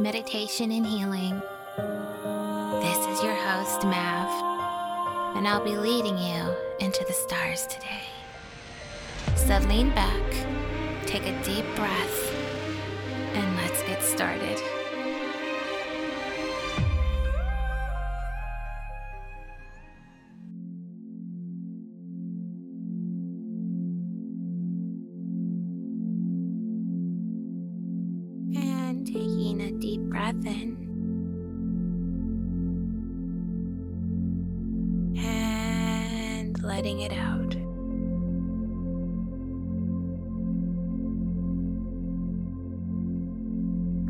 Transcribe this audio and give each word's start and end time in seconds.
meditation 0.00 0.72
and 0.72 0.86
healing. 0.86 1.42
This 2.80 2.98
is 3.06 3.22
your 3.22 3.34
host, 3.34 3.84
Mav, 3.84 5.36
and 5.36 5.46
I'll 5.46 5.62
be 5.62 5.76
leading 5.76 6.16
you 6.16 6.56
into 6.80 7.04
the 7.06 7.12
stars 7.12 7.66
today. 7.66 8.08
So 9.36 9.58
lean 9.68 9.90
back, 9.90 10.32
take 11.04 11.26
a 11.26 11.44
deep 11.44 11.66
breath, 11.76 12.34
and 13.34 13.56
let's 13.56 13.82
get 13.82 14.02
started. 14.02 14.79
A 29.60 29.70
deep 29.72 30.00
breath 30.02 30.44
in. 30.46 30.76
And 35.18 36.62
letting 36.62 37.00
it 37.00 37.12
out. 37.12 37.50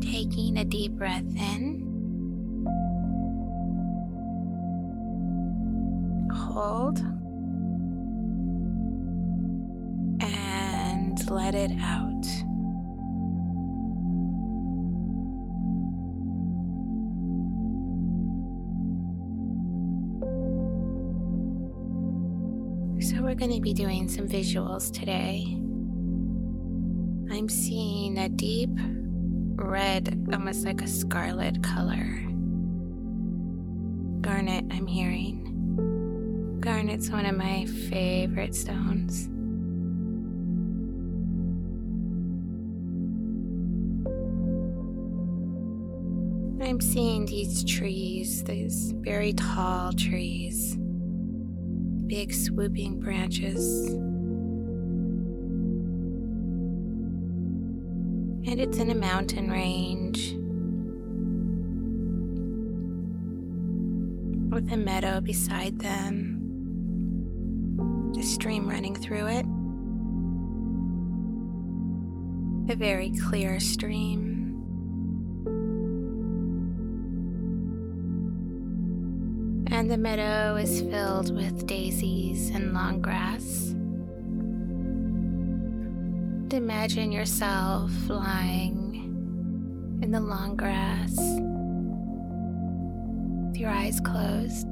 Taking 0.00 0.58
a 0.58 0.64
deep 0.64 0.92
breath 0.92 1.24
in. 1.36 1.86
Hold. 6.32 6.98
And 10.20 11.30
let 11.30 11.54
it 11.54 11.72
out. 11.80 12.26
Going 23.40 23.54
to 23.54 23.60
be 23.62 23.72
doing 23.72 24.06
some 24.06 24.28
visuals 24.28 24.92
today. 24.92 25.46
I'm 27.34 27.48
seeing 27.48 28.18
a 28.18 28.28
deep 28.28 28.68
red, 29.54 30.26
almost 30.30 30.66
like 30.66 30.82
a 30.82 30.86
scarlet 30.86 31.62
color. 31.62 32.20
Garnet, 34.20 34.66
I'm 34.70 34.86
hearing. 34.86 36.58
Garnet's 36.60 37.08
one 37.08 37.24
of 37.24 37.34
my 37.34 37.64
favorite 37.88 38.54
stones. 38.54 39.28
I'm 46.62 46.78
seeing 46.78 47.24
these 47.24 47.64
trees, 47.64 48.44
these 48.44 48.92
very 48.98 49.32
tall 49.32 49.94
trees 49.94 50.76
big 52.10 52.34
swooping 52.34 52.98
branches. 52.98 53.86
And 58.50 58.60
it's 58.60 58.78
in 58.78 58.90
a 58.90 58.96
mountain 58.96 59.48
range 59.48 60.32
with 64.52 64.72
a 64.72 64.76
meadow 64.76 65.20
beside 65.20 65.78
them, 65.78 66.36
a 68.18 68.22
stream 68.24 68.68
running 68.68 68.96
through 68.96 69.28
it, 69.28 69.46
a 72.72 72.76
very 72.76 73.12
clear 73.20 73.60
stream. 73.60 74.29
The 79.90 79.98
meadow 79.98 80.54
is 80.54 80.82
filled 80.82 81.34
with 81.34 81.66
daisies 81.66 82.50
and 82.50 82.72
long 82.72 83.02
grass. 83.02 83.74
Imagine 86.56 87.10
yourself 87.10 87.90
lying 88.08 89.98
in 90.00 90.12
the 90.12 90.20
long 90.20 90.54
grass 90.54 91.16
with 93.48 93.56
your 93.56 93.70
eyes 93.70 93.98
closed. 93.98 94.68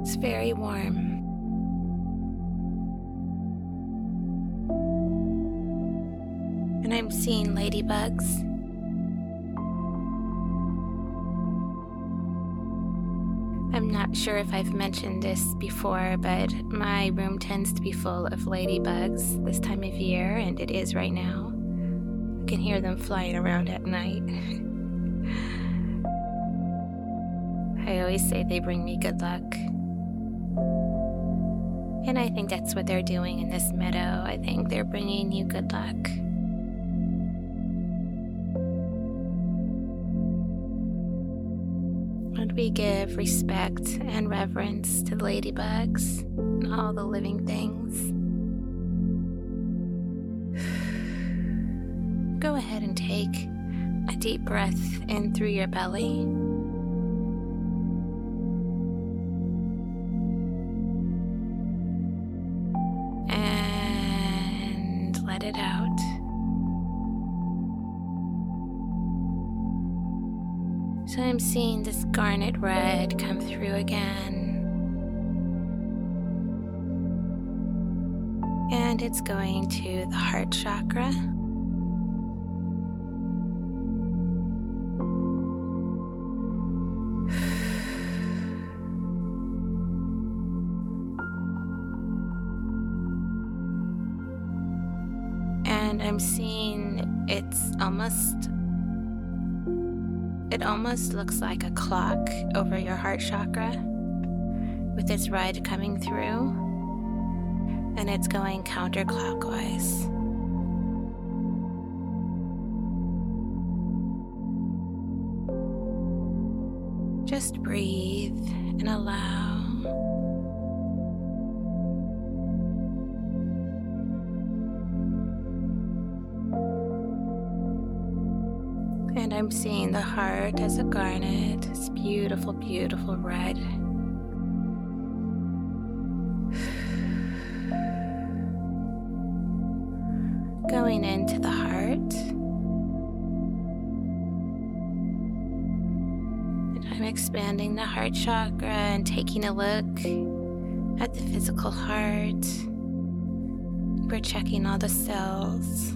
It's 0.00 0.16
very 0.16 0.54
warm. 0.54 0.96
And 6.82 6.94
I'm 6.94 7.10
seeing 7.10 7.48
ladybugs 7.48 8.49
Not 13.90 14.16
sure 14.16 14.36
if 14.36 14.54
I've 14.54 14.72
mentioned 14.72 15.20
this 15.20 15.52
before, 15.56 16.16
but 16.16 16.52
my 16.64 17.08
room 17.08 17.40
tends 17.40 17.72
to 17.72 17.82
be 17.82 17.90
full 17.90 18.26
of 18.26 18.42
ladybugs 18.42 19.44
this 19.44 19.58
time 19.58 19.82
of 19.82 19.94
year, 19.94 20.36
and 20.36 20.60
it 20.60 20.70
is 20.70 20.94
right 20.94 21.12
now. 21.12 21.52
I 22.40 22.44
can 22.46 22.60
hear 22.60 22.80
them 22.80 22.96
flying 22.96 23.34
around 23.34 23.68
at 23.68 23.84
night. 23.84 24.22
I 27.88 28.00
always 28.00 28.28
say 28.28 28.44
they 28.44 28.60
bring 28.60 28.84
me 28.84 28.96
good 28.96 29.20
luck. 29.20 29.42
And 32.06 32.16
I 32.16 32.28
think 32.28 32.48
that's 32.48 32.76
what 32.76 32.86
they're 32.86 33.02
doing 33.02 33.40
in 33.40 33.50
this 33.50 33.72
meadow. 33.72 34.22
I 34.24 34.36
think 34.36 34.68
they're 34.68 34.84
bringing 34.84 35.32
you 35.32 35.44
good 35.44 35.72
luck. 35.72 35.96
We 42.60 42.68
give 42.68 43.16
respect 43.16 43.88
and 44.02 44.28
reverence 44.28 45.02
to 45.02 45.16
the 45.16 45.24
ladybugs 45.24 46.20
and 46.36 46.74
all 46.74 46.92
the 46.92 47.02
living 47.02 47.46
things. 47.46 48.12
Go 52.38 52.56
ahead 52.56 52.82
and 52.82 52.94
take 52.94 53.48
a 54.10 54.16
deep 54.18 54.42
breath 54.42 55.00
in 55.08 55.32
through 55.32 55.48
your 55.48 55.68
belly. 55.68 56.26
Seeing 71.40 71.82
this 71.82 72.04
garnet 72.10 72.56
red 72.58 73.18
come 73.18 73.40
through 73.40 73.74
again. 73.74 74.58
And 78.70 79.00
it's 79.00 79.22
going 79.22 79.68
to 79.68 80.06
the 80.10 80.16
heart 80.16 80.52
chakra. 80.52 81.10
And 95.66 96.02
I'm 96.02 96.18
seeing 96.18 97.24
it's 97.28 97.72
almost 97.80 98.39
it 100.60 100.66
almost 100.66 101.14
looks 101.14 101.40
like 101.40 101.64
a 101.64 101.70
clock 101.70 102.28
over 102.54 102.78
your 102.78 102.94
heart 102.94 103.20
chakra 103.20 103.70
with 104.94 105.10
its 105.10 105.30
red 105.30 105.64
coming 105.64 105.98
through, 105.98 106.50
and 107.96 108.10
it's 108.10 108.28
going 108.28 108.62
counterclockwise. 108.64 110.06
Just 117.26 117.62
breathe 117.62 118.36
and 118.48 118.88
allow. 118.88 119.49
I'm 129.40 129.50
seeing 129.50 129.90
the 129.90 130.02
heart 130.02 130.60
as 130.60 130.76
a 130.76 130.84
garnet. 130.84 131.66
It's 131.70 131.88
beautiful, 131.88 132.52
beautiful 132.52 133.16
red. 133.16 133.56
Going 140.68 141.04
into 141.04 141.38
the 141.38 141.48
heart. 141.48 142.12
And 146.76 146.86
I'm 146.92 147.04
expanding 147.04 147.76
the 147.76 147.86
heart 147.86 148.12
chakra 148.12 148.68
and 148.68 149.06
taking 149.06 149.46
a 149.46 149.54
look 149.54 149.86
at 151.00 151.14
the 151.14 151.22
physical 151.32 151.70
heart. 151.70 152.44
We're 154.06 154.20
checking 154.20 154.66
all 154.66 154.76
the 154.76 154.90
cells. 154.90 155.94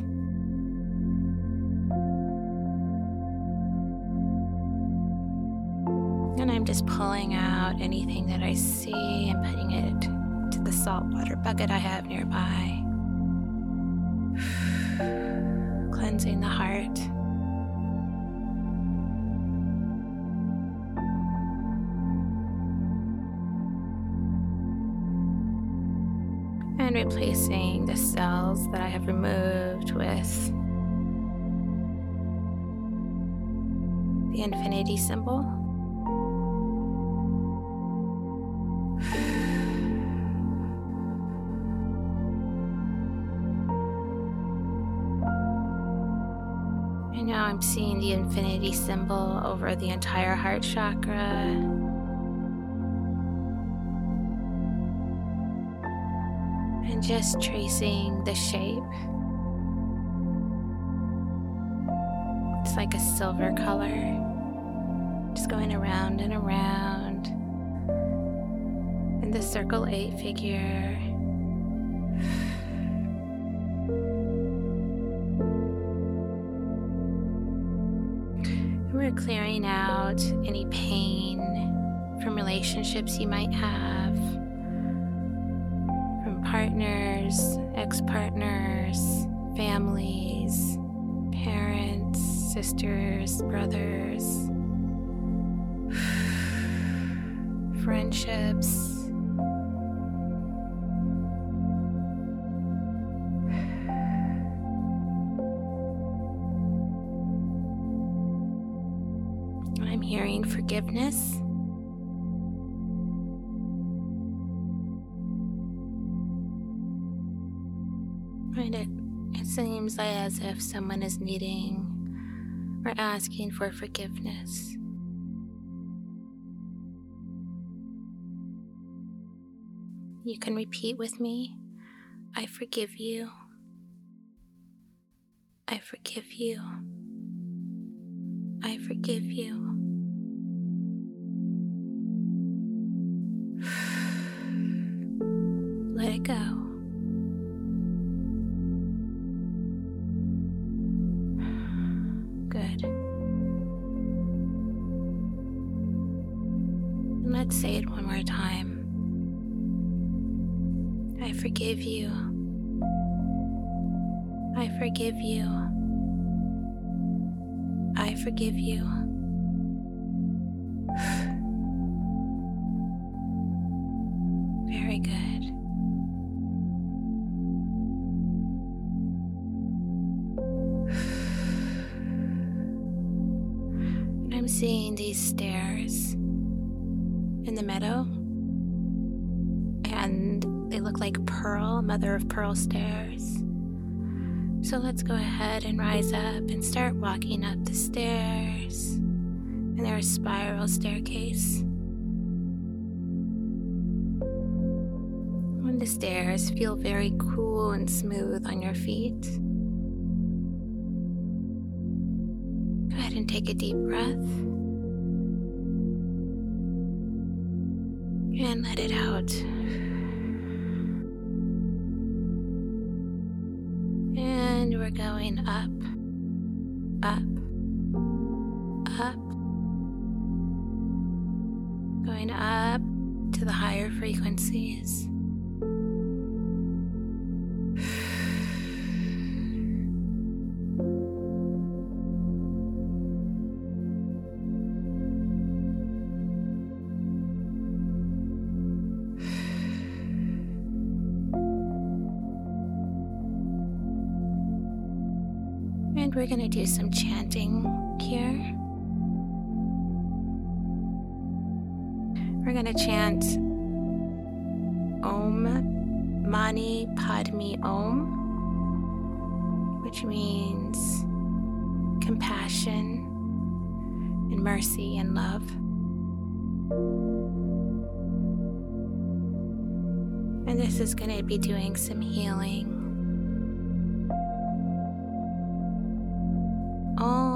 Just 6.74 6.86
pulling 6.86 7.34
out 7.34 7.80
anything 7.80 8.26
that 8.26 8.42
I 8.42 8.54
see 8.54 9.30
and 9.30 9.44
putting 9.44 9.70
it 9.70 10.00
to 10.52 10.58
the 10.60 10.72
saltwater 10.72 11.36
bucket 11.36 11.70
I 11.70 11.78
have 11.78 12.06
nearby. 12.06 12.82
Cleansing 15.96 16.40
the 16.40 16.48
heart. 16.48 16.98
And 26.80 26.96
replacing 26.96 27.86
the 27.86 27.96
cells 27.96 28.68
that 28.72 28.80
I 28.80 28.88
have 28.88 29.06
removed 29.06 29.92
with 29.92 30.46
the 34.32 34.42
infinity 34.42 34.96
symbol. 34.96 35.63
I'm 47.54 47.62
seeing 47.62 48.00
the 48.00 48.14
infinity 48.14 48.72
symbol 48.72 49.40
over 49.44 49.76
the 49.76 49.90
entire 49.90 50.34
heart 50.34 50.64
chakra. 50.64 51.14
And 56.84 57.00
just 57.00 57.40
tracing 57.40 58.24
the 58.24 58.34
shape. 58.34 58.82
It's 62.66 62.74
like 62.76 62.92
a 62.92 62.98
silver 62.98 63.54
color, 63.56 64.02
just 65.36 65.48
going 65.48 65.72
around 65.72 66.20
and 66.20 66.32
around. 66.32 67.28
And 69.22 69.32
the 69.32 69.42
circle 69.42 69.86
eight 69.86 70.18
figure 70.18 70.98
clearing 79.16 79.64
out 79.64 80.20
any 80.46 80.66
pain 80.66 81.38
from 82.22 82.36
relationships 82.36 83.18
you 83.18 83.26
might 83.26 83.52
have, 83.52 84.14
from 86.24 86.42
partners, 86.44 87.58
ex 87.74 88.00
partners, 88.02 89.26
families, 89.56 90.78
parents, 91.32 92.20
sisters, 92.52 93.42
brothers, 93.42 94.24
friendships. 97.84 98.93
Forgiveness. 110.74 111.36
Right, 118.56 118.74
it, 118.74 118.88
it 119.34 119.46
seems 119.46 119.96
as 120.00 120.40
if 120.40 120.60
someone 120.60 121.02
is 121.02 121.20
needing 121.20 122.82
or 122.84 122.92
asking 122.98 123.52
for 123.52 123.70
forgiveness. 123.70 124.76
You 130.24 130.38
can 130.40 130.56
repeat 130.56 130.98
with 130.98 131.20
me 131.20 131.56
I 132.36 132.46
forgive 132.46 132.96
you. 132.96 133.30
I 135.68 135.78
forgive 135.78 136.32
you. 136.32 136.60
I 138.64 138.78
forgive 138.78 139.22
you. 139.22 139.63
Go. 146.18 146.34
Good. 152.48 152.84
And 157.24 157.32
let's 157.32 157.56
say 157.56 157.76
it 157.76 157.88
one 157.88 158.04
more 158.04 158.22
time. 158.22 158.84
I 161.22 161.32
forgive 161.32 161.80
you. 161.80 162.10
I 164.56 164.68
forgive 164.78 165.16
you. 165.16 165.44
I 167.96 168.14
forgive 168.22 168.58
you. 168.58 168.84
Very 174.68 174.98
good. 174.98 175.63
Seeing 184.54 184.94
these 184.94 185.18
stairs 185.18 186.12
in 186.12 187.56
the 187.56 187.62
meadow, 187.62 188.06
and 189.92 190.70
they 190.70 190.78
look 190.78 191.00
like 191.00 191.26
pearl, 191.26 191.82
mother 191.82 192.14
of 192.14 192.28
pearl 192.28 192.54
stairs. 192.54 193.42
So 194.62 194.78
let's 194.78 195.02
go 195.02 195.14
ahead 195.14 195.64
and 195.64 195.76
rise 195.76 196.12
up 196.12 196.48
and 196.50 196.64
start 196.64 196.94
walking 196.94 197.44
up 197.44 197.64
the 197.64 197.74
stairs. 197.74 198.92
And 198.92 199.84
they're 199.84 199.96
a 199.96 200.02
spiral 200.02 200.68
staircase. 200.68 201.64
When 205.62 205.78
the 205.80 205.86
stairs 205.86 206.50
feel 206.50 206.76
very 206.76 207.12
cool 207.18 207.72
and 207.72 207.90
smooth 207.90 208.46
on 208.46 208.62
your 208.62 208.74
feet. 208.74 209.26
Take 213.34 213.48
a 213.48 213.54
deep 213.54 213.76
breath. 213.78 214.30
and 218.36 218.62
let 218.62 218.78
it 218.78 218.92
out. 218.92 219.32
And 224.16 224.78
we're 224.78 224.90
going 224.90 225.40
up, 225.48 225.70
up, 227.02 227.22
up, 229.00 229.16
going 232.04 232.30
up 232.30 232.80
to 233.32 233.44
the 233.44 233.52
higher 233.52 233.90
frequencies. 233.90 235.08
We're 256.24 256.38
to 256.40 256.48
do 256.48 256.64
some 256.64 256.90
chanting 256.90 257.62
here. 258.00 258.32
We're 262.42 262.54
to 262.64 262.72
chant 262.82 263.22
Om 265.04 266.24
Mani 266.26 266.88
Padme 266.96 267.62
Om, 267.62 268.06
which 269.84 270.02
means 270.04 271.04
compassion 272.02 273.06
and 274.32 274.42
mercy 274.42 274.96
and 274.96 275.14
love. 275.14 275.46
And 280.48 280.58
this 280.58 280.80
is 280.80 280.94
going 280.94 281.14
to 281.14 281.22
be 281.22 281.36
doing 281.36 281.76
some 281.76 282.00
healing 282.00 282.83
어. 286.96 287.33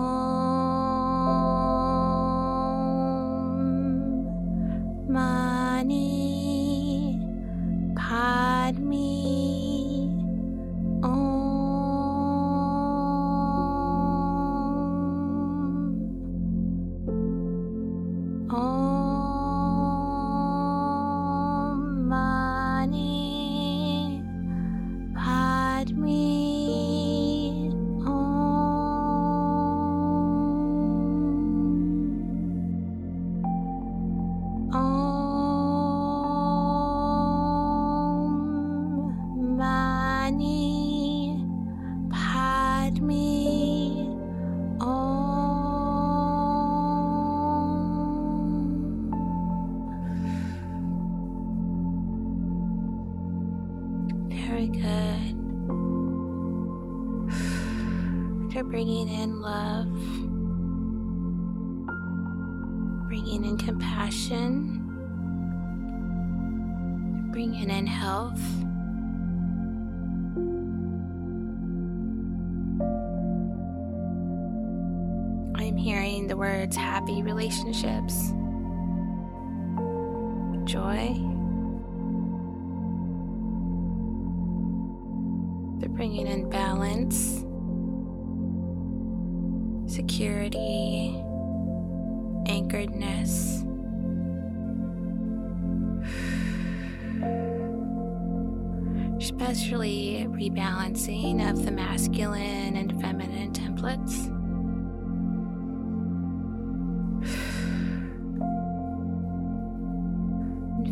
Good. 54.88 55.34
You're 58.54 58.64
bringing 58.70 59.08
in 59.08 59.40
love, 59.40 59.92
bringing 63.08 63.44
in 63.44 63.58
compassion, 63.58 64.84
bringing 67.32 67.70
in 67.70 67.86
health. 67.86 68.40
I'm 75.60 75.76
hearing 75.76 76.28
the 76.28 76.36
words 76.36 76.76
happy 76.76 77.22
relationships, 77.22 78.32
joy. 80.64 81.37
They're 85.78 85.88
bringing 85.88 86.26
in 86.26 86.50
balance 86.50 87.44
security, 89.88 91.14
anchoredness. 92.46 93.64
Especially 99.18 100.26
rebalancing 100.30 101.48
of 101.50 101.64
the 101.64 101.70
masculine 101.70 102.76
and 102.76 103.00
feminine 103.00 103.52
templates. 103.52 104.34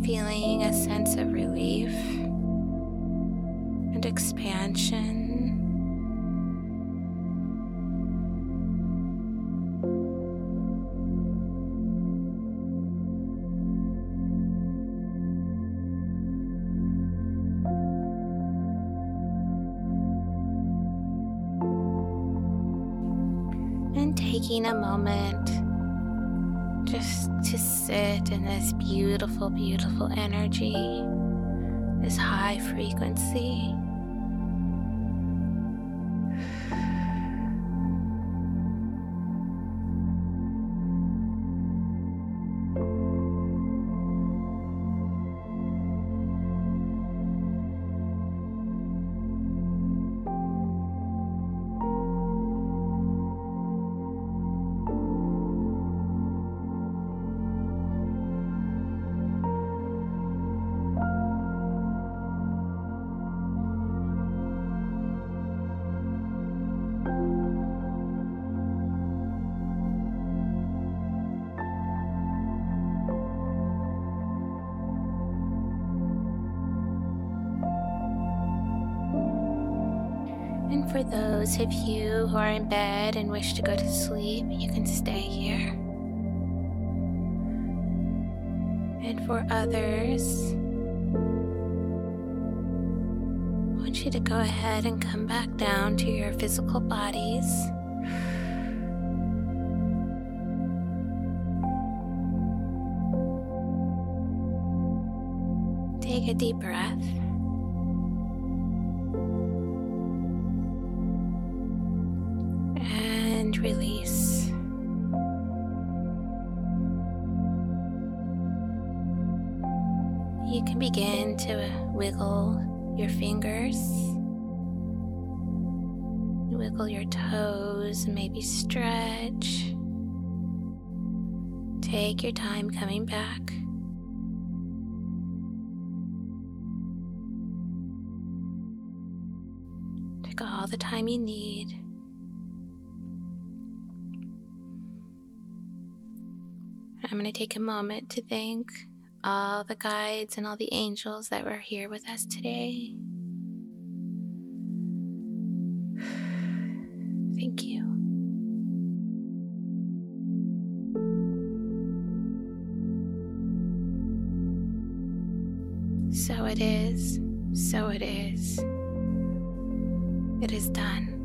Feeling 0.05 0.63
a 0.63 0.73
sense 0.73 1.15
of 1.15 1.31
relief 1.33 1.93
and 3.97 4.05
expansion. 4.05 4.93
And 23.95 24.15
taking 24.15 24.67
a 24.67 24.75
moment 24.75 25.47
just 26.87 27.31
to 27.45 27.57
sit 27.57 28.29
in 28.29 28.45
this 28.45 28.73
beautiful, 28.73 29.49
beautiful 29.49 30.11
energy, 30.15 31.03
this 31.99 32.15
high 32.15 32.59
frequency. 32.59 33.73
For 80.91 81.03
those 81.03 81.59
of 81.59 81.71
you 81.73 82.27
who 82.27 82.37
are 82.37 82.47
in 82.47 82.69
bed 82.69 83.15
and 83.17 83.29
wish 83.29 83.53
to 83.53 83.61
go 83.61 83.75
to 83.75 83.91
sleep, 83.91 84.45
you 84.49 84.69
can 84.69 84.85
stay 84.85 85.19
here. 85.19 85.73
And 89.03 89.25
for 89.25 89.45
others, 89.49 90.53
I 93.73 93.81
want 93.81 94.05
you 94.05 94.11
to 94.11 94.19
go 94.19 94.39
ahead 94.39 94.85
and 94.85 95.01
come 95.01 95.27
back 95.27 95.53
down 95.57 95.97
to 95.97 96.09
your 96.09 96.31
physical 96.33 96.79
bodies. 96.79 97.45
Take 106.01 106.29
a 106.29 106.33
deep 106.33 106.55
breath. 106.57 107.26
And 113.47 113.57
release. 113.59 114.47
You 120.51 120.63
can 120.65 120.77
begin 120.79 121.37
to 121.37 121.71
wiggle 121.93 122.95
your 122.97 123.07
fingers, 123.07 123.77
wiggle 126.51 126.89
your 126.89 127.05
toes, 127.05 128.05
maybe 128.05 128.41
stretch. 128.41 129.73
Take 131.81 132.23
your 132.23 132.33
time 132.33 132.69
coming 132.69 133.05
back. 133.05 133.53
Take 140.23 140.41
all 140.41 140.67
the 140.67 140.75
time 140.77 141.07
you 141.07 141.17
need. 141.17 141.86
I'm 147.09 147.17
going 147.17 147.31
to 147.31 147.37
take 147.37 147.55
a 147.55 147.61
moment 147.61 148.09
to 148.11 148.21
thank 148.21 148.69
all 149.23 149.63
the 149.63 149.75
guides 149.75 150.37
and 150.37 150.45
all 150.45 150.57
the 150.57 150.67
angels 150.73 151.29
that 151.29 151.45
were 151.45 151.59
here 151.59 151.87
with 151.87 152.07
us 152.09 152.25
today. 152.25 152.95
Thank 157.35 157.63
you. 157.63 157.83
So 166.11 166.43
it 166.45 166.59
is, 166.59 167.21
so 167.53 167.87
it 167.87 168.01
is. 168.01 168.59
It 170.41 170.51
is 170.51 170.69
done. 170.69 171.16